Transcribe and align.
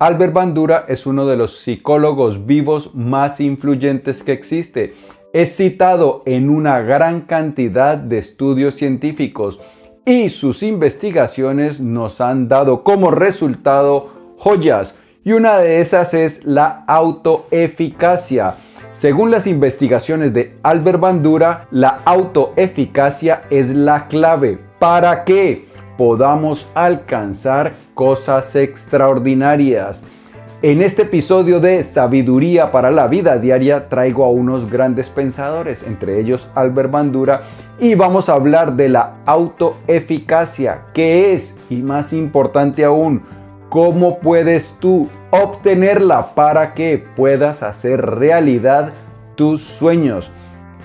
Albert 0.00 0.32
Bandura 0.32 0.84
es 0.86 1.06
uno 1.06 1.26
de 1.26 1.36
los 1.36 1.58
psicólogos 1.58 2.46
vivos 2.46 2.94
más 2.94 3.40
influyentes 3.40 4.22
que 4.22 4.30
existe. 4.30 4.94
Es 5.32 5.56
citado 5.56 6.22
en 6.24 6.50
una 6.50 6.80
gran 6.82 7.22
cantidad 7.22 7.98
de 7.98 8.18
estudios 8.18 8.74
científicos 8.74 9.58
y 10.06 10.28
sus 10.28 10.62
investigaciones 10.62 11.80
nos 11.80 12.20
han 12.20 12.46
dado 12.46 12.84
como 12.84 13.10
resultado 13.10 14.12
joyas 14.36 14.94
y 15.24 15.32
una 15.32 15.58
de 15.58 15.80
esas 15.80 16.14
es 16.14 16.44
la 16.44 16.84
autoeficacia. 16.86 18.54
Según 18.92 19.32
las 19.32 19.48
investigaciones 19.48 20.32
de 20.32 20.54
Albert 20.62 21.00
Bandura, 21.00 21.66
la 21.72 22.02
autoeficacia 22.04 23.42
es 23.50 23.74
la 23.74 24.06
clave 24.06 24.60
para 24.78 25.24
que 25.24 25.67
podamos 25.98 26.70
alcanzar 26.74 27.74
cosas 27.92 28.54
extraordinarias. 28.54 30.04
En 30.62 30.80
este 30.80 31.02
episodio 31.02 31.58
de 31.58 31.82
Sabiduría 31.82 32.70
para 32.70 32.92
la 32.92 33.08
Vida 33.08 33.36
Diaria 33.36 33.88
traigo 33.88 34.24
a 34.24 34.30
unos 34.30 34.70
grandes 34.70 35.10
pensadores, 35.10 35.84
entre 35.84 36.20
ellos 36.20 36.48
Albert 36.54 36.92
Bandura, 36.92 37.42
y 37.80 37.96
vamos 37.96 38.28
a 38.28 38.34
hablar 38.34 38.76
de 38.76 38.88
la 38.88 39.16
autoeficacia, 39.26 40.82
qué 40.94 41.32
es 41.32 41.58
y 41.68 41.76
más 41.82 42.12
importante 42.12 42.84
aún, 42.84 43.22
cómo 43.68 44.20
puedes 44.20 44.76
tú 44.80 45.08
obtenerla 45.30 46.34
para 46.36 46.74
que 46.74 47.04
puedas 47.16 47.64
hacer 47.64 48.04
realidad 48.04 48.92
tus 49.34 49.62
sueños. 49.62 50.30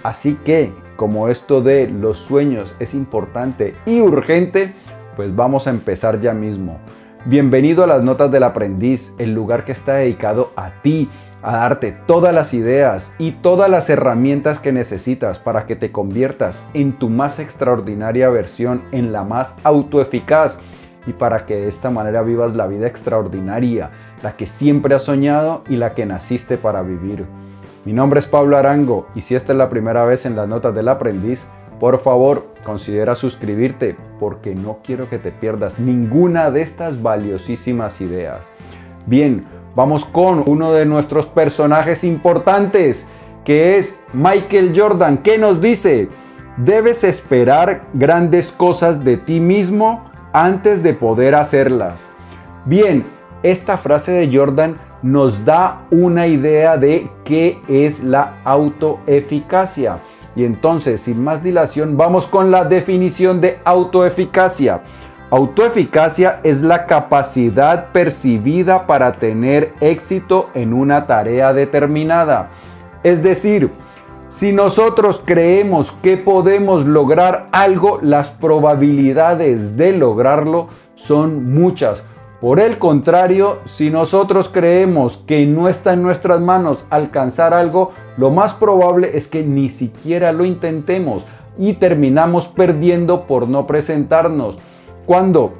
Así 0.01 0.37
que, 0.43 0.73
como 0.95 1.29
esto 1.29 1.61
de 1.61 1.87
los 1.87 2.17
sueños 2.17 2.75
es 2.79 2.93
importante 2.93 3.75
y 3.85 4.01
urgente, 4.01 4.73
pues 5.15 5.35
vamos 5.35 5.67
a 5.67 5.69
empezar 5.69 6.19
ya 6.19 6.33
mismo. 6.33 6.79
Bienvenido 7.25 7.83
a 7.83 7.87
las 7.87 8.03
Notas 8.03 8.31
del 8.31 8.43
Aprendiz, 8.43 9.13
el 9.17 9.33
lugar 9.33 9.63
que 9.63 9.71
está 9.71 9.93
dedicado 9.95 10.51
a 10.57 10.81
ti, 10.81 11.09
a 11.41 11.57
darte 11.57 11.93
todas 12.05 12.33
las 12.33 12.53
ideas 12.53 13.15
y 13.17 13.31
todas 13.31 13.69
las 13.69 13.89
herramientas 13.89 14.59
que 14.59 14.73
necesitas 14.73 15.39
para 15.39 15.65
que 15.65 15.75
te 15.75 15.91
conviertas 15.91 16.65
en 16.73 16.93
tu 16.93 17.09
más 17.09 17.39
extraordinaria 17.39 18.29
versión, 18.29 18.83
en 18.91 19.13
la 19.13 19.23
más 19.23 19.57
autoeficaz 19.63 20.59
y 21.07 21.13
para 21.13 21.45
que 21.45 21.55
de 21.55 21.67
esta 21.67 21.89
manera 21.89 22.21
vivas 22.23 22.55
la 22.55 22.67
vida 22.67 22.87
extraordinaria, 22.87 23.91
la 24.21 24.35
que 24.35 24.45
siempre 24.45 24.95
has 24.95 25.03
soñado 25.03 25.63
y 25.69 25.77
la 25.77 25.93
que 25.93 26.05
naciste 26.05 26.57
para 26.57 26.81
vivir. 26.81 27.25
Mi 27.85 27.93
nombre 27.93 28.19
es 28.19 28.25
Pablo 28.25 28.57
Arango 28.57 29.07
y 29.15 29.21
si 29.21 29.35
esta 29.35 29.51
es 29.51 29.57
la 29.57 29.69
primera 29.69 30.05
vez 30.05 30.25
en 30.25 30.35
las 30.35 30.47
Notas 30.47 30.73
del 30.73 30.87
Aprendiz, 30.87 31.45
por 31.83 31.99
favor, 31.99 32.45
considera 32.63 33.13
suscribirte 33.13 33.97
porque 34.17 34.55
no 34.55 34.77
quiero 34.85 35.09
que 35.09 35.19
te 35.19 35.33
pierdas 35.33 35.81
ninguna 35.81 36.49
de 36.49 36.61
estas 36.61 37.01
valiosísimas 37.01 37.99
ideas. 37.99 38.45
Bien, 39.05 39.43
vamos 39.75 40.05
con 40.05 40.45
uno 40.47 40.71
de 40.71 40.85
nuestros 40.85 41.25
personajes 41.25 42.05
importantes, 42.05 43.05
que 43.43 43.77
es 43.77 43.99
Michael 44.13 44.71
Jordan, 44.73 45.17
que 45.17 45.37
nos 45.37 45.59
dice, 45.59 46.07
debes 46.55 47.03
esperar 47.03 47.83
grandes 47.93 48.53
cosas 48.53 49.03
de 49.03 49.17
ti 49.17 49.41
mismo 49.41 50.09
antes 50.31 50.83
de 50.83 50.93
poder 50.93 51.35
hacerlas. 51.35 51.99
Bien, 52.63 53.03
esta 53.43 53.75
frase 53.75 54.13
de 54.13 54.33
Jordan 54.33 54.77
nos 55.01 55.43
da 55.43 55.81
una 55.91 56.27
idea 56.27 56.77
de 56.77 57.09
qué 57.25 57.59
es 57.67 58.05
la 58.05 58.37
autoeficacia. 58.45 59.97
Y 60.35 60.45
entonces, 60.45 61.01
sin 61.01 61.23
más 61.23 61.43
dilación, 61.43 61.97
vamos 61.97 62.27
con 62.27 62.51
la 62.51 62.65
definición 62.65 63.39
de 63.41 63.59
autoeficacia. 63.63 64.81
Autoeficacia 65.29 66.39
es 66.43 66.61
la 66.61 66.85
capacidad 66.85 67.91
percibida 67.91 68.85
para 68.85 69.13
tener 69.13 69.73
éxito 69.81 70.49
en 70.53 70.73
una 70.73 71.07
tarea 71.07 71.53
determinada. 71.53 72.49
Es 73.03 73.23
decir, 73.23 73.71
si 74.29 74.51
nosotros 74.51 75.21
creemos 75.23 75.91
que 75.91 76.17
podemos 76.17 76.85
lograr 76.85 77.47
algo, 77.51 77.99
las 78.01 78.31
probabilidades 78.31 79.77
de 79.77 79.93
lograrlo 79.93 80.67
son 80.95 81.53
muchas. 81.53 82.03
Por 82.43 82.59
el 82.59 82.77
contrario, 82.77 83.59
si 83.63 83.89
nosotros 83.89 84.49
creemos 84.49 85.15
que 85.15 85.45
no 85.45 85.69
está 85.69 85.93
en 85.93 86.03
nuestras 86.03 86.41
manos 86.41 86.83
alcanzar 86.89 87.53
algo, 87.53 87.93
lo 88.17 88.31
más 88.31 88.53
probable 88.53 89.15
es 89.15 89.29
que 89.29 89.43
ni 89.43 89.69
siquiera 89.69 90.33
lo 90.33 90.43
intentemos 90.43 91.25
y 91.57 91.75
terminamos 91.75 92.49
perdiendo 92.49 93.27
por 93.27 93.47
no 93.47 93.65
presentarnos. 93.65 94.59
Cuando 95.05 95.53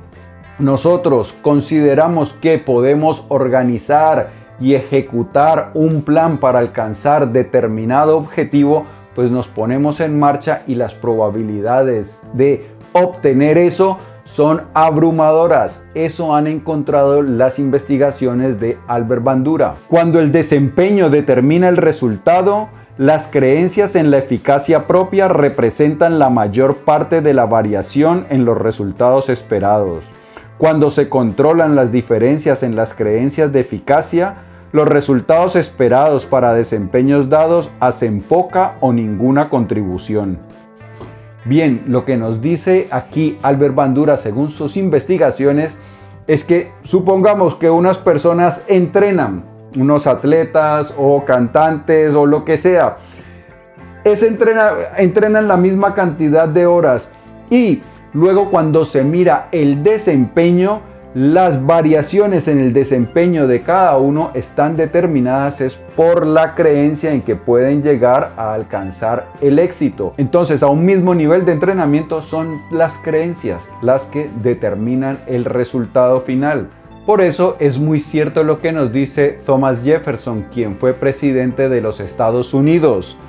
nosotros 0.60 1.34
consideramos 1.42 2.34
que 2.34 2.58
podemos 2.58 3.28
organizar 3.30 4.32
y 4.60 4.76
ejecutar 4.76 5.72
un 5.76 6.02
plan 6.02 6.38
para 6.38 6.60
alcanzar 6.60 7.32
determinado 7.32 8.18
objetivo, 8.18 8.84
pues 9.16 9.32
nos 9.32 9.48
ponemos 9.48 10.02
en 10.02 10.20
marcha 10.20 10.64
y 10.68 10.76
las 10.76 10.94
probabilidades 10.94 12.24
de 12.34 12.68
obtener 12.92 13.58
eso 13.58 14.00
son 14.24 14.64
abrumadoras. 14.74 15.84
Eso 15.94 16.36
han 16.36 16.48
encontrado 16.48 17.22
las 17.22 17.60
investigaciones 17.60 18.60
de 18.60 18.78
Albert 18.88 19.24
Bandura. 19.24 19.76
Cuando 19.88 20.20
el 20.20 20.32
desempeño 20.32 21.10
determina 21.10 21.70
el 21.70 21.78
resultado, 21.78 22.70
las 22.98 23.28
creencias 23.28 23.96
en 23.96 24.12
la 24.12 24.20
eficacia 24.20 24.86
propia 24.86 25.28
representan 25.28 26.20
la 26.20 26.30
mayor 26.30 26.78
parte 26.78 27.22
de 27.22 27.34
la 27.34 27.46
variación 27.46 28.28
en 28.30 28.46
los 28.46 28.58
resultados 28.58 29.30
esperados. 29.30 30.06
Cuando 30.60 30.92
se 30.92 31.10
controlan 31.10 31.76
las 31.76 31.92
diferencias 31.92 32.62
en 32.62 32.76
las 32.76 32.94
creencias 32.94 33.52
de 33.52 33.62
eficacia, 33.62 34.36
los 34.72 34.88
resultados 34.88 35.56
esperados 35.56 36.26
para 36.26 36.54
desempeños 36.54 37.30
dados 37.30 37.70
hacen 37.80 38.22
poca 38.22 38.76
o 38.80 38.94
ninguna 38.94 39.50
contribución. 39.50 40.38
Bien, 41.46 41.84
lo 41.88 42.06
que 42.06 42.16
nos 42.16 42.42
dice 42.42 42.88
aquí 42.90 43.38
Albert 43.44 43.76
Bandura 43.76 44.16
según 44.16 44.50
sus 44.50 44.78
investigaciones 44.78 45.78
es 46.26 46.46
que 46.46 46.72
supongamos 46.84 47.56
que 47.56 47.70
unas 47.70 47.98
personas 47.98 48.64
entrenan, 48.70 49.44
unos 49.76 50.08
atletas 50.08 50.94
o 50.98 51.26
cantantes 51.26 52.14
o 52.14 52.26
lo 52.26 52.46
que 52.46 52.58
sea, 52.58 52.98
es 54.06 54.24
entrena, 54.24 54.72
entrenan 54.98 55.50
la 55.50 55.58
misma 55.58 55.94
cantidad 55.94 56.48
de 56.48 56.66
horas 56.66 57.10
y 57.50 57.82
luego 58.14 58.50
cuando 58.50 58.86
se 58.86 59.04
mira 59.04 59.50
el 59.52 59.84
desempeño, 59.84 60.82
las 61.14 61.64
variaciones 61.64 62.48
en 62.48 62.60
el 62.60 62.74
desempeño 62.74 63.46
de 63.46 63.62
cada 63.62 63.98
uno 63.98 64.32
están 64.34 64.76
determinadas 64.76 65.62
es 65.62 65.78
por 65.96 66.26
la 66.26 66.56
creencia 66.56 67.12
en 67.12 67.22
que 67.22 67.36
pueden 67.36 67.84
llegar 67.84 68.32
a 68.36 68.56
alcanzar 68.56 69.28
el 69.40 69.60
éxito. 69.60 70.16
Entonces, 70.18 70.64
a 70.64 70.70
un 70.70 70.84
mismo 70.86 71.14
nivel 71.14 71.46
de 71.46 71.52
entrenamiento 71.52 72.20
son 72.22 72.62
las 72.72 72.98
creencias 72.98 73.70
las 73.84 74.06
que 74.06 74.28
determinan 74.42 75.20
el 75.28 75.46
resultado 75.46 76.20
final. 76.20 76.70
Por 77.06 77.22
eso 77.22 77.58
es 77.60 77.78
muy 77.78 78.00
cierto 78.00 78.44
lo 78.44 78.60
que 78.60 78.72
nos 78.72 78.92
dice 78.92 79.38
Thomas 79.46 79.84
Jefferson, 79.84 80.46
quien 80.52 80.78
fue 80.78 80.94
presidente 80.94 81.70
de 81.70 81.82
los 81.82 82.00
Estados 82.00 82.56
Unidos. 82.56 83.20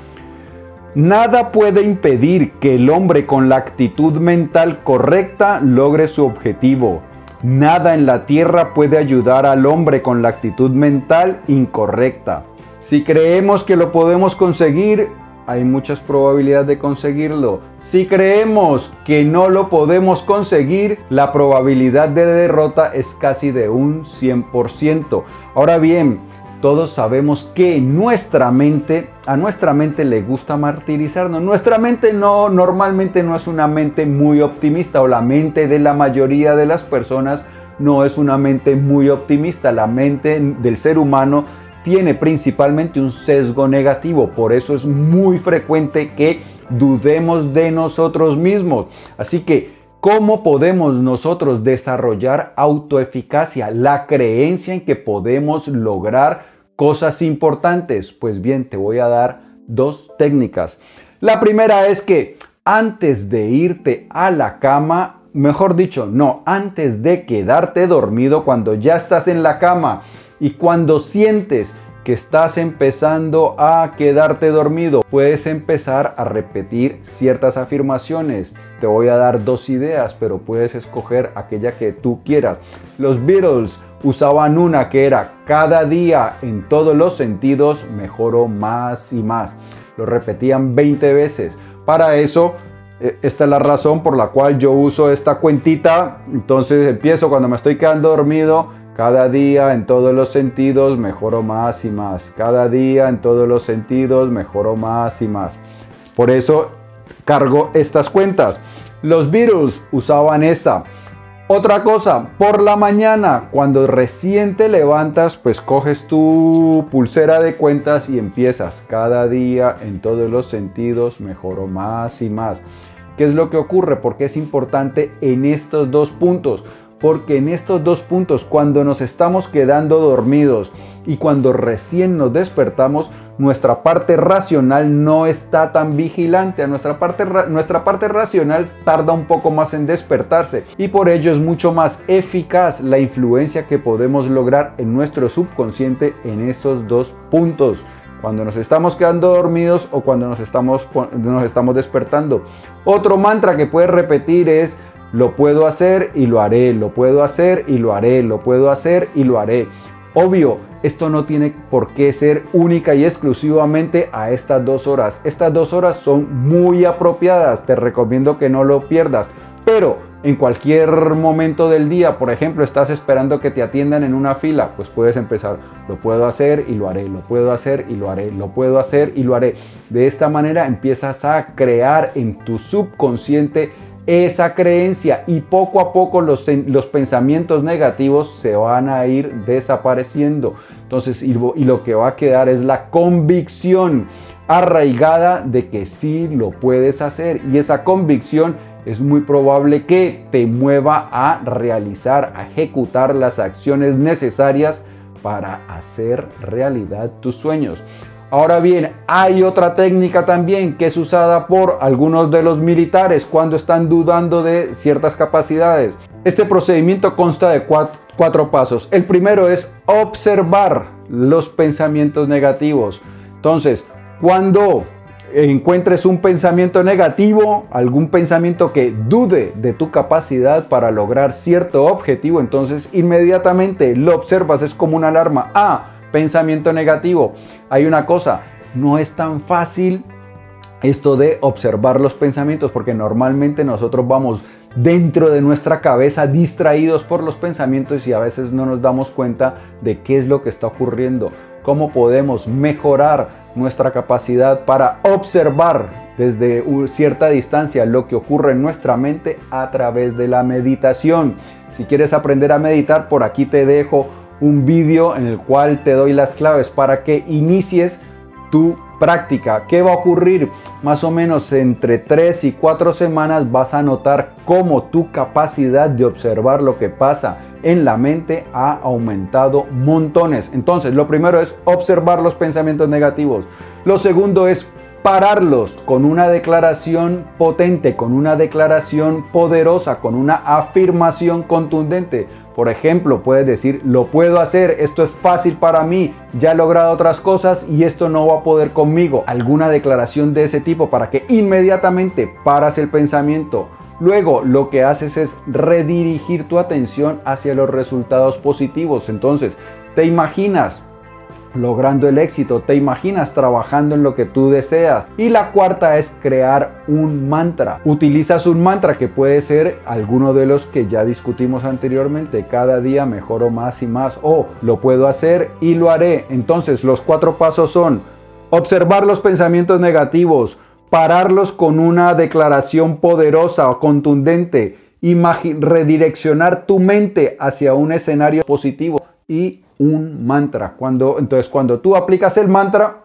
Nada 0.95 1.53
puede 1.53 1.83
impedir 1.83 2.53
que 2.53 2.77
el 2.77 2.89
hombre 2.89 3.27
con 3.27 3.51
la 3.51 3.57
actitud 3.57 4.15
mental 4.15 4.83
correcta 4.85 5.61
logre 5.61 6.09
su 6.09 6.25
objetivo 6.25 7.03
Nada 7.45 7.93
en 7.93 8.07
la 8.07 8.25
tierra 8.25 8.73
puede 8.73 8.97
ayudar 8.97 9.45
al 9.45 9.67
hombre 9.67 10.01
con 10.01 10.23
la 10.23 10.31
actitud 10.31 10.71
mental 10.71 11.43
incorrecta. 11.47 12.45
Si 12.79 13.05
creemos 13.05 13.65
que 13.65 13.77
lo 13.77 13.93
podemos 13.93 14.35
conseguir, 14.35 15.09
hay 15.47 15.63
muchas 15.63 16.01
probabilidades 16.01 16.69
de 16.69 16.79
conseguirlo. 16.79 17.61
Si 17.83 18.07
creemos 18.07 18.95
que 19.05 19.25
no 19.25 19.51
lo 19.51 19.69
podemos 19.69 20.23
conseguir, 20.23 21.01
la 21.11 21.33
probabilidad 21.33 22.09
de 22.09 22.25
derrota 22.25 22.95
es 22.95 23.09
casi 23.09 23.51
de 23.51 23.69
un 23.69 24.05
100%. 24.05 25.25
Ahora 25.55 25.77
bien, 25.77 26.21
todos 26.65 26.93
sabemos 26.93 27.51
que 27.55 27.79
nuestra 27.79 28.51
mente, 28.51 29.11
a 29.27 29.37
nuestra 29.37 29.75
mente 29.75 30.03
le 30.03 30.23
gusta 30.23 30.57
martirizarnos. 30.57 31.43
Nuestra 31.43 31.77
mente 31.77 32.15
no, 32.15 32.49
normalmente 32.49 33.23
no 33.23 33.37
es 33.37 33.47
una 33.47 33.69
mente 33.69 34.07
muy 34.07 34.41
optimista 34.41 35.03
o 35.03 35.07
la 35.07 35.21
mente 35.21 35.69
de 35.69 35.79
la 35.79 35.93
mayoría 35.93 36.57
de 36.57 36.65
las 36.65 36.83
personas 36.83 37.45
no 37.79 38.03
es 38.07 38.17
una 38.17 38.39
mente 38.39 38.77
muy 38.77 39.11
optimista. 39.11 39.73
La 39.73 39.87
mente 39.87 40.41
del 40.41 40.79
ser 40.79 40.97
humano 40.97 41.45
tiene 41.83 42.15
principalmente 42.15 42.99
un 42.99 43.13
sesgo 43.13 43.69
negativo. 43.69 44.31
Por 44.31 44.55
eso 44.55 44.75
es 44.75 44.87
muy 44.87 45.37
frecuente 45.37 46.15
que 46.15 46.41
dudemos 46.71 47.53
de 47.53 47.73
nosotros 47.73 48.39
mismos. 48.39 48.87
Así 49.19 49.41
que 49.41 49.85
¿Cómo 50.05 50.43
podemos 50.43 50.97
nosotros 50.97 51.65
desarrollar 51.65 52.53
autoeficacia? 52.57 53.71
La 53.71 54.07
creencia 54.07 54.75
en 54.75 54.83
que 54.83 54.97
podemos 54.97 55.67
lograr 55.67 56.54
Cosas 56.77 57.23
importantes. 57.23 58.13
Pues 58.13 58.41
bien, 58.41 58.69
te 58.69 58.77
voy 58.77 58.99
a 58.99 59.09
dar 59.09 59.41
dos 59.67 60.13
técnicas. 60.19 60.79
La 61.21 61.41
primera 61.41 61.87
es 61.87 62.03
que 62.03 62.39
antes 62.65 63.31
de 63.31 63.47
irte 63.47 64.07
a 64.11 64.31
la 64.31 64.59
cama, 64.59 65.23
mejor 65.33 65.77
dicho, 65.77 66.07
no, 66.07 66.43
antes 66.47 67.03
de 67.03 67.25
quedarte 67.25 67.87
dormido, 67.87 68.45
cuando 68.45 68.75
ya 68.75 68.97
estás 68.97 69.29
en 69.29 69.43
la 69.43 69.59
cama 69.59 70.03
y 70.41 70.51
cuando 70.51 70.99
sientes 70.99 71.75
que 72.05 72.13
estás 72.13 72.59
empezando 72.59 73.55
a 73.59 73.95
quedarte 73.97 74.49
dormido, 74.49 75.03
puedes 75.11 75.47
empezar 75.47 76.15
a 76.19 76.25
repetir 76.25 76.99
ciertas 77.01 77.57
afirmaciones. 77.57 78.53
Te 78.81 78.87
voy 78.87 79.09
a 79.09 79.17
dar 79.17 79.45
dos 79.45 79.71
ideas, 79.71 80.15
pero 80.15 80.39
puedes 80.39 80.75
escoger 80.75 81.31
aquella 81.35 81.79
que 81.79 81.93
tú 81.93 82.21
quieras. 82.23 82.61
Los 82.99 83.25
Beatles 83.25 83.79
usaban 84.05 84.59
una 84.59 84.89
que 84.89 85.07
era 85.07 85.33
cada 85.47 85.85
día 85.85 86.37
en 86.43 86.69
todos 86.69 86.95
los 86.95 87.17
sentidos 87.17 87.87
mejoro 87.91 88.47
más 88.47 89.13
y 89.13 89.23
más. 89.23 89.57
Lo 89.97 90.07
repetían 90.07 90.77
20 90.77 91.13
veces. 91.13 91.57
Para 91.85 92.17
eso 92.17 92.55
eh, 93.01 93.19
esta 93.23 93.45
es 93.45 93.51
la 93.51 93.59
razón 93.59 94.03
por 94.03 94.17
la 94.17 94.29
cual 94.29 94.59
yo 94.59 94.71
uso 94.71 95.11
esta 95.11 95.37
cuentita. 95.37 96.19
Entonces 96.33 96.89
empiezo 96.89 97.29
cuando 97.29 97.49
me 97.49 97.57
estoy 97.57 97.77
quedando 97.77 98.11
dormido. 98.11 98.69
Cada 98.97 99.29
día 99.29 99.75
en 99.75 99.87
todos 99.87 100.15
los 100.15 100.29
sentidos 100.29 100.97
mejoro 100.99 101.43
más 101.43 101.85
y 101.85 101.91
más. 101.91 102.33
Cada 102.37 102.69
día 102.69 103.09
en 103.09 103.21
todos 103.21 103.49
los 103.49 103.65
sentidos 103.65 104.31
mejoro 104.31 104.77
más 104.77 105.21
y 105.21 105.27
más. 105.27 105.59
Por 106.15 106.31
eso 106.31 106.71
cargo 107.25 107.71
estas 107.75 108.09
cuentas. 108.09 108.61
Los 109.03 109.31
Beatles 109.31 109.83
usaban 109.91 110.45
esa. 110.45 110.85
Otra 111.47 111.83
cosa, 111.83 112.29
por 112.39 112.63
la 112.63 112.75
mañana, 112.75 113.51
cuando 113.51 113.87
recién 113.87 114.57
te 114.57 114.71
levantas, 114.71 115.37
pues 115.37 115.61
coges 115.61 116.07
tu 116.07 116.89
pulsera 116.91 117.39
de 117.39 117.57
cuentas 117.57 118.09
y 118.09 118.19
empiezas 118.19 118.83
cada 118.89 119.29
día 119.29 119.77
en 119.83 120.01
todos 120.01 120.31
los 120.31 120.47
sentidos, 120.47 121.21
mejoro 121.21 121.67
más 121.67 122.23
y 122.23 122.31
más. 122.31 122.63
¿Qué 123.19 123.25
es 123.25 123.35
lo 123.35 123.51
que 123.51 123.59
ocurre? 123.59 123.97
Porque 123.97 124.25
es 124.25 124.39
importante 124.39 125.13
en 125.21 125.45
estos 125.45 125.91
dos 125.91 126.13
puntos 126.13 126.65
porque 127.01 127.37
en 127.37 127.49
estos 127.49 127.85
dos 127.85 128.01
puntos, 128.01 128.45
cuando 128.45 128.85
nos 128.85 129.01
estamos 129.01 129.49
quedando 129.49 129.99
dormidos 129.99 130.73
y 131.07 131.17
cuando 131.17 131.53
recién 131.53 132.17
nos 132.17 132.33
despertamos, 132.33 133.11
nuestra 133.37 133.83
parte 133.83 134.17
racional 134.17 135.05
no 135.05 135.27
está 135.27 135.73
tan 135.73 135.97
vigilante. 135.97 136.67
Nuestra 136.67 136.99
parte, 136.99 137.25
nuestra 137.49 137.85
parte 137.85 138.09
racional 138.09 138.67
tarda 138.85 139.13
un 139.13 139.27
poco 139.27 139.51
más 139.51 139.75
en 139.75 139.87
despertarse 139.87 140.65
y 140.79 140.89
por 140.89 141.09
ello 141.09 141.33
es 141.33 141.39
mucho 141.39 141.73
más 141.73 142.03
eficaz 142.09 142.81
la 142.81 142.99
influencia 142.99 143.67
que 143.67 143.79
podemos 143.79 144.29
lograr 144.29 144.75
en 144.79 144.95
nuestro 144.95 145.29
subconsciente 145.29 146.15
en 146.25 146.49
esos 146.49 146.87
dos 146.87 147.15
puntos 147.31 147.85
cuando 148.25 148.43
nos 148.43 148.57
estamos 148.57 148.97
quedando 148.97 149.29
dormidos 149.35 149.87
o 149.93 150.01
cuando 150.01 150.27
nos 150.27 150.41
estamos, 150.41 150.89
nos 151.15 151.45
estamos 151.45 151.75
despertando. 151.75 152.43
Otro 152.87 153.19
mantra 153.19 153.55
que 153.55 153.67
puedes 153.67 153.91
repetir 153.91 154.49
es 154.49 154.79
lo 155.15 155.37
puedo 155.37 155.69
hacer 155.69 156.11
y 156.15 156.27
lo 156.27 156.41
haré, 156.41 156.75
lo 156.75 156.89
puedo 156.89 157.23
hacer 157.23 157.65
y 157.69 157.79
lo 157.79 157.95
haré, 157.95 158.25
lo 158.25 158.41
puedo 158.41 158.73
hacer 158.73 159.11
y 159.15 159.23
lo 159.23 159.39
haré. 159.39 159.69
Obvio, 160.13 160.59
esto 160.83 161.09
no 161.09 161.25
tiene 161.25 161.55
por 161.71 161.91
qué 161.91 162.13
ser 162.13 162.43
única 162.53 162.97
y 162.97 163.05
exclusivamente 163.05 164.09
a 164.13 164.33
estas 164.33 164.65
dos 164.65 164.89
horas. 164.89 165.21
Estas 165.23 165.53
dos 165.53 165.73
horas 165.73 165.99
son 165.99 166.49
muy 166.49 166.85
apropiadas, 166.85 167.65
te 167.65 167.77
recomiendo 167.77 168.39
que 168.39 168.51
no 168.51 168.65
lo 168.65 168.89
pierdas. 168.89 169.31
Pero 169.65 169.99
en 170.25 170.35
cualquier 170.35 170.91
momento 170.91 171.71
del 171.71 171.89
día, 171.89 172.19
por 172.19 172.31
ejemplo, 172.31 172.65
estás 172.65 172.91
esperando 172.91 173.41
que 173.41 173.53
te 173.53 173.63
atiendan 173.63 174.03
en 174.03 174.15
una 174.15 174.35
fila, 174.35 174.73
pues 174.75 174.89
puedes 174.89 175.17
empezar, 175.17 175.59
lo 175.89 175.97
puedo 175.97 176.27
hacer 176.27 176.65
y 176.67 176.75
lo 176.75 176.89
haré, 176.89 177.09
lo 177.09 177.21
puedo 177.21 177.53
hacer 177.53 177.87
y 177.89 177.95
lo 177.95 178.11
haré, 178.11 178.33
lo 178.33 178.49
puedo 178.49 178.81
hacer 178.81 179.13
y 179.15 179.23
lo 179.23 179.37
haré. 179.37 179.55
De 179.91 180.09
esta 180.09 180.29
manera 180.29 180.67
empiezas 180.67 181.25
a 181.25 181.55
crear 181.55 182.11
en 182.17 182.35
tu 182.35 182.59
subconsciente 182.59 183.71
esa 184.07 184.55
creencia 184.55 185.25
y 185.27 185.41
poco 185.41 185.81
a 185.81 185.93
poco 185.93 186.21
los, 186.21 186.47
los, 186.67 186.87
pensamientos 186.87 187.63
negativos 187.63 188.35
se 188.35 188.55
van 188.55 188.89
a 188.89 189.07
ir 189.07 189.33
desapareciendo. 189.47 190.55
Entonces, 190.83 191.23
y, 191.23 191.31
y 191.31 191.65
lo 191.65 191.83
que 191.83 191.95
va 191.95 192.09
a 192.09 192.17
quedar 192.17 192.49
es 192.49 192.63
la 192.63 192.91
convicción 192.91 194.09
arraigada 194.47 195.41
de 195.41 195.69
que 195.69 195.87
sí 195.87 196.29
lo 196.29 196.51
puedes 196.51 197.01
hacer. 197.01 197.41
Y 197.51 197.59
esa 197.59 197.83
convicción 197.83 198.57
es 198.85 199.01
muy 199.01 199.23
probable 199.23 199.87
que 199.87 200.27
te 200.31 200.47
mueva 200.47 201.09
a 201.11 201.41
realizar, 201.43 202.33
a 202.37 202.47
ejecutar 202.47 203.15
las 203.15 203.39
acciones 203.39 203.97
necesarias 203.97 204.85
para 205.23 205.63
hacer 205.69 206.27
realidad 206.43 207.11
tus 207.21 207.37
sueños. 207.37 207.83
Ahora 208.35 208.59
bien, 208.59 208.91
hay 209.07 209.45
otra 209.45 209.77
técnica 209.77 210.27
también 210.27 210.77
que 210.77 210.87
es 210.87 210.97
usada 210.97 211.47
por 211.47 211.79
algunos 211.81 212.33
de 212.33 212.43
los 212.43 212.61
militares 212.61 213.29
cuando 213.31 213.55
están 213.55 213.89
dudando 213.89 214.43
de 214.43 214.75
ciertas 214.75 215.15
capacidades. 215.15 215.95
Este 216.25 216.45
procedimiento 216.45 217.15
consta 217.15 217.51
de 217.51 217.63
cuatro, 217.63 218.51
pasos. 218.51 218.89
El 218.91 219.05
primero 219.05 219.49
es 219.49 219.73
observar 219.87 220.87
los 221.09 221.49
pensamientos 221.49 222.27
negativos. 222.27 223.01
Entonces, 223.37 223.87
cuando 224.21 224.83
encuentres 225.33 226.05
un 226.05 226.19
pensamiento 226.19 226.83
negativo, 226.83 227.67
algún 227.71 228.09
pensamiento 228.09 228.73
que 228.73 228.91
dude 228.91 229.53
de 229.55 229.73
tu 229.75 229.93
capacidad 229.93 230.67
para 230.67 230.91
lograr 230.91 231.35
cierto 231.35 231.85
objetivo, 231.85 232.41
entonces 232.41 232.89
inmediatamente 232.93 233.95
lo 233.95 234.13
observas, 234.13 234.63
es 234.63 234.75
como 234.75 234.97
una 234.97 235.09
alarma. 235.09 235.53
Ah, 235.55 235.94
pensamiento 236.15 236.73
negativo. 236.73 237.33
Hay 237.69 237.87
una 237.87 238.07
cosa, 238.07 238.43
no 238.77 238.99
es 238.99 239.17
tan 239.17 239.41
fácil 239.41 240.05
esto 240.81 241.17
de 241.17 241.39
observar 241.41 242.01
los 242.01 242.15
pensamientos 242.15 242.71
porque 242.71 242.95
normalmente 242.95 243.65
nosotros 243.65 244.07
vamos 244.07 244.41
dentro 244.77 245.31
de 245.31 245.41
nuestra 245.41 245.81
cabeza 245.81 246.29
distraídos 246.29 247.03
por 247.03 247.21
los 247.25 247.35
pensamientos 247.35 248.07
y 248.07 248.13
a 248.13 248.21
veces 248.21 248.53
no 248.53 248.65
nos 248.65 248.81
damos 248.81 249.11
cuenta 249.11 249.57
de 249.81 250.03
qué 250.03 250.17
es 250.17 250.29
lo 250.29 250.45
que 250.45 250.51
está 250.51 250.69
ocurriendo, 250.69 251.33
cómo 251.65 251.91
podemos 251.91 252.47
mejorar 252.47 253.51
nuestra 253.57 253.91
capacidad 253.91 254.65
para 254.67 255.01
observar 255.03 256.15
desde 256.17 256.63
cierta 256.87 257.29
distancia 257.29 257.87
lo 257.87 258.07
que 258.07 258.15
ocurre 258.15 258.53
en 258.53 258.63
nuestra 258.63 258.97
mente 258.97 259.41
a 259.51 259.69
través 259.73 260.17
de 260.17 260.29
la 260.29 260.45
meditación. 260.45 261.35
Si 261.73 261.87
quieres 261.87 262.13
aprender 262.13 262.53
a 262.53 262.61
meditar, 262.61 263.09
por 263.09 263.25
aquí 263.25 263.47
te 263.47 263.67
dejo 263.67 264.07
un 264.45 264.67
vídeo 264.67 265.17
en 265.17 265.27
el 265.27 265.39
cual 265.39 265.83
te 265.83 265.93
doy 265.93 266.13
las 266.13 266.35
claves 266.35 266.69
para 266.69 267.03
que 267.03 267.25
inicies 267.27 268.03
tu 268.51 268.77
práctica. 269.01 269.65
¿Qué 269.67 269.81
va 269.81 269.93
a 269.93 269.97
ocurrir? 269.97 270.51
Más 270.83 271.03
o 271.03 271.11
menos 271.11 271.51
entre 271.53 271.97
3 271.99 272.45
y 272.45 272.53
4 272.53 272.93
semanas 272.93 273.51
vas 273.51 273.73
a 273.73 273.83
notar 273.83 274.35
cómo 274.45 274.83
tu 274.85 275.11
capacidad 275.11 275.89
de 275.89 276.05
observar 276.05 276.63
lo 276.63 276.79
que 276.79 276.91
pasa 276.91 277.39
en 277.63 277.87
la 277.87 277.97
mente 277.97 278.45
ha 278.53 278.75
aumentado 278.83 279.65
montones. 279.73 280.51
Entonces, 280.53 280.93
lo 280.93 281.07
primero 281.07 281.41
es 281.41 281.57
observar 281.65 282.21
los 282.21 282.35
pensamientos 282.35 282.89
negativos. 282.89 283.47
Lo 283.87 283.97
segundo 283.97 284.47
es 284.47 284.67
pararlos 285.05 285.77
con 285.85 286.07
una 286.07 286.29
declaración 286.29 287.25
potente, 287.37 287.95
con 287.95 288.15
una 288.15 288.37
declaración 288.37 289.25
poderosa, 289.33 290.01
con 290.01 290.15
una 290.15 290.35
afirmación 290.35 291.43
contundente. 291.43 292.27
Por 292.55 292.69
ejemplo, 292.69 293.23
puedes 293.23 293.47
decir, 293.47 293.81
lo 293.85 294.07
puedo 294.07 294.41
hacer, 294.41 294.77
esto 294.79 295.03
es 295.03 295.11
fácil 295.11 295.57
para 295.57 295.83
mí, 295.83 296.15
ya 296.39 296.53
he 296.53 296.55
logrado 296.55 296.93
otras 296.93 297.21
cosas 297.21 297.67
y 297.69 297.83
esto 297.83 298.09
no 298.09 298.27
va 298.27 298.39
a 298.39 298.43
poder 298.43 298.73
conmigo. 298.73 299.25
Alguna 299.27 299.69
declaración 299.69 300.35
de 300.35 300.45
ese 300.45 300.61
tipo 300.61 300.89
para 300.89 301.11
que 301.11 301.25
inmediatamente 301.29 302.33
paras 302.45 302.79
el 302.79 302.89
pensamiento. 302.89 303.69
Luego 303.99 304.43
lo 304.45 304.71
que 304.71 304.85
haces 304.85 305.17
es 305.17 305.37
redirigir 305.47 306.47
tu 306.49 306.59
atención 306.59 307.21
hacia 307.25 307.55
los 307.55 307.71
resultados 307.71 308.39
positivos. 308.39 309.09
Entonces, 309.09 309.57
te 309.95 310.05
imaginas 310.05 310.85
logrando 311.55 312.09
el 312.09 312.19
éxito, 312.19 312.61
te 312.61 312.75
imaginas 312.75 313.33
trabajando 313.33 313.95
en 313.95 314.03
lo 314.03 314.15
que 314.15 314.25
tú 314.25 314.51
deseas. 314.51 315.07
Y 315.17 315.29
la 315.29 315.53
cuarta 315.53 315.99
es 315.99 316.17
crear 316.21 316.83
un 316.89 317.29
mantra. 317.29 317.81
Utilizas 317.85 318.47
un 318.47 318.63
mantra 318.63 318.99
que 318.99 319.09
puede 319.09 319.41
ser 319.43 319.79
alguno 319.87 320.35
de 320.35 320.47
los 320.47 320.67
que 320.67 320.87
ya 320.87 321.05
discutimos 321.05 321.65
anteriormente. 321.65 322.47
Cada 322.51 322.81
día 322.81 323.07
mejoro 323.07 323.51
más 323.51 323.83
y 323.83 323.87
más. 323.87 324.19
O 324.23 324.47
lo 324.63 324.79
puedo 324.79 325.09
hacer 325.09 325.51
y 325.61 325.75
lo 325.75 325.91
haré. 325.91 326.27
Entonces 326.29 326.85
los 326.85 327.01
cuatro 327.01 327.39
pasos 327.39 327.71
son 327.71 328.03
observar 328.51 329.05
los 329.07 329.21
pensamientos 329.21 329.81
negativos, 329.81 330.59
pararlos 330.91 331.51
con 331.51 331.81
una 331.81 332.15
declaración 332.15 332.99
poderosa 332.99 333.69
o 333.69 333.81
contundente, 333.81 334.79
redireccionar 335.03 336.67
tu 336.67 336.79
mente 336.79 337.37
hacia 337.41 337.75
un 337.75 337.93
escenario 337.93 338.45
positivo 338.45 339.03
y 339.27 339.64
un 339.79 340.27
mantra. 340.27 340.75
Cuando, 340.77 341.19
entonces, 341.19 341.49
cuando 341.49 341.81
tú 341.81 341.97
aplicas 341.97 342.37
el 342.37 342.49
mantra, 342.49 343.05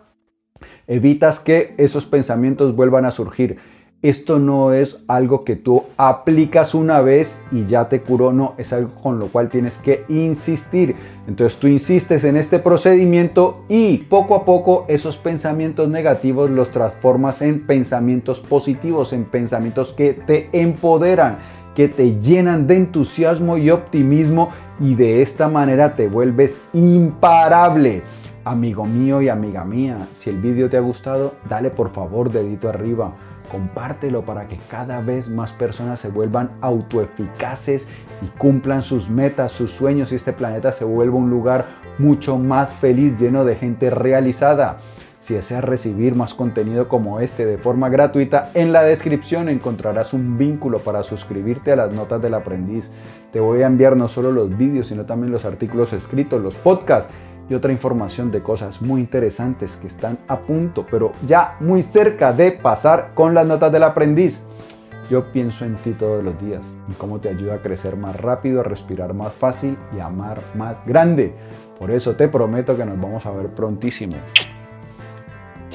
evitas 0.88 1.40
que 1.40 1.76
esos 1.78 2.06
pensamientos 2.06 2.76
vuelvan 2.76 3.06
a 3.06 3.12
surgir. 3.12 3.58
Esto 4.02 4.40
no 4.40 4.72
es 4.72 5.04
algo 5.10 5.44
que 5.44 5.58
tú 5.58 5.84
aplicas 5.98 6.74
una 6.74 7.02
vez 7.02 7.38
y 7.52 7.66
ya 7.66 7.90
te 7.90 8.00
curó, 8.00 8.32
no, 8.32 8.54
es 8.58 8.72
algo 8.72 8.96
con 8.96 9.20
lo 9.20 9.28
cual 9.28 9.50
tienes 9.50 9.78
que 9.78 10.06
insistir. 10.08 10.96
Entonces 11.28 11.60
tú 11.60 11.68
insistes 11.68 12.24
en 12.24 12.38
este 12.38 12.60
procedimiento 12.60 13.66
y 13.68 13.98
poco 13.98 14.36
a 14.36 14.46
poco 14.46 14.86
esos 14.88 15.18
pensamientos 15.18 15.90
negativos 15.90 16.50
los 16.50 16.72
transformas 16.72 17.42
en 17.42 17.68
pensamientos 17.68 18.40
positivos, 18.40 19.12
en 19.12 19.26
pensamientos 19.26 19.92
que 19.92 20.14
te 20.14 20.48
empoderan 20.54 21.40
que 21.80 21.88
te 21.88 22.20
llenan 22.20 22.68
de 22.68 22.76
entusiasmo 22.76 23.58
y 23.58 23.70
optimismo 23.70 24.50
y 24.82 24.96
de 24.96 25.22
esta 25.22 25.48
manera 25.48 25.96
te 25.96 26.10
vuelves 26.10 26.62
imparable. 26.74 28.02
Amigo 28.44 28.86
mío 28.86 29.22
y 29.22 29.30
amiga 29.30 29.64
mía, 29.64 30.10
si 30.12 30.30
el 30.30 30.42
vídeo 30.42 30.70
te 30.70 30.76
ha 30.76 30.82
gustado, 30.82 31.36
dale 31.48 31.70
por 31.70 31.90
favor 31.92 32.34
dedito 32.34 32.68
arriba 32.68 33.14
compártelo 33.50 34.24
para 34.24 34.50
que 34.50 34.58
cada 34.70 35.00
vez 35.00 35.30
más 35.30 35.54
personas 35.54 36.02
se 36.02 36.10
vuelvan 36.10 36.52
autoeficaces 36.60 37.88
y 38.22 38.28
cumplan 38.38 38.82
sus 38.82 39.10
metas, 39.10 39.54
sus 39.54 39.72
sueños 39.72 40.12
y 40.12 40.16
este 40.16 40.34
planeta 40.34 40.74
se 40.74 40.84
vuelva 40.84 41.16
un 41.16 41.30
lugar 41.30 41.66
mucho 41.98 42.38
más 42.38 42.74
feliz, 42.74 43.18
lleno 43.18 43.46
de 43.46 43.56
gente 43.56 43.90
realizada. 43.90 44.80
Si 45.20 45.34
deseas 45.34 45.64
recibir 45.64 46.16
más 46.16 46.34
contenido 46.34 46.88
como 46.88 47.20
este 47.20 47.46
de 47.46 47.58
forma 47.58 47.90
gratuita, 47.90 48.52
en 48.54 48.72
la 48.72 48.84
descripción 48.84 49.50
encontrarás 49.50 50.14
un 50.14 50.38
vínculo 50.38 50.80
para 50.80 51.04
suscribirte 51.04 51.74
a 51.74 51.76
las 51.76 51.94
notas 51.94 52.22
del 52.22 52.34
aprendiz. 52.34 52.90
Te 53.32 53.40
voy 53.40 53.62
a 53.62 53.68
enviar 53.68 53.98
no 53.98 54.08
solo 54.08 54.32
los 54.32 54.58
vídeos, 54.58 54.88
sino 54.88 55.06
también 55.06 55.32
los 55.32 55.46
artículos 55.46 55.92
escritos, 55.94 56.42
los 56.42 56.56
podcasts 56.56 57.12
y 57.50 57.54
otra 57.54 57.72
información 57.72 58.32
de 58.32 58.42
cosas 58.42 58.82
muy 58.82 59.02
interesantes 59.02 59.76
que 59.76 59.88
están 59.88 60.20
a 60.28 60.40
punto, 60.40 60.86
pero 60.90 61.12
ya 61.28 61.58
muy 61.60 61.84
cerca 61.84 62.32
de 62.32 62.52
pasar 62.54 63.12
con 63.14 63.34
las 63.34 63.46
notas 63.46 63.72
del 63.72 63.84
aprendiz. 63.84 64.42
Yo 65.10 65.32
pienso 65.32 65.66
en 65.66 65.76
ti 65.78 65.92
todos 65.92 66.24
los 66.24 66.40
días, 66.40 66.78
y 66.88 66.94
cómo 66.94 67.20
te 67.20 67.30
ayuda 67.30 67.56
a 67.56 67.62
crecer 67.62 67.98
más 67.98 68.16
rápido, 68.22 68.62
a 68.62 68.64
respirar 68.64 69.16
más 69.16 69.34
fácil 69.34 69.76
y 69.96 70.00
a 70.00 70.06
amar 70.06 70.40
más 70.56 70.86
grande. 70.86 71.34
Por 71.78 71.90
eso 71.90 72.16
te 72.16 72.28
prometo 72.28 72.78
que 72.78 72.86
nos 72.86 73.02
vamos 73.02 73.26
a 73.26 73.32
ver 73.32 73.48
prontísimo. 73.48 74.16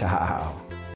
Tchau. 0.04 0.63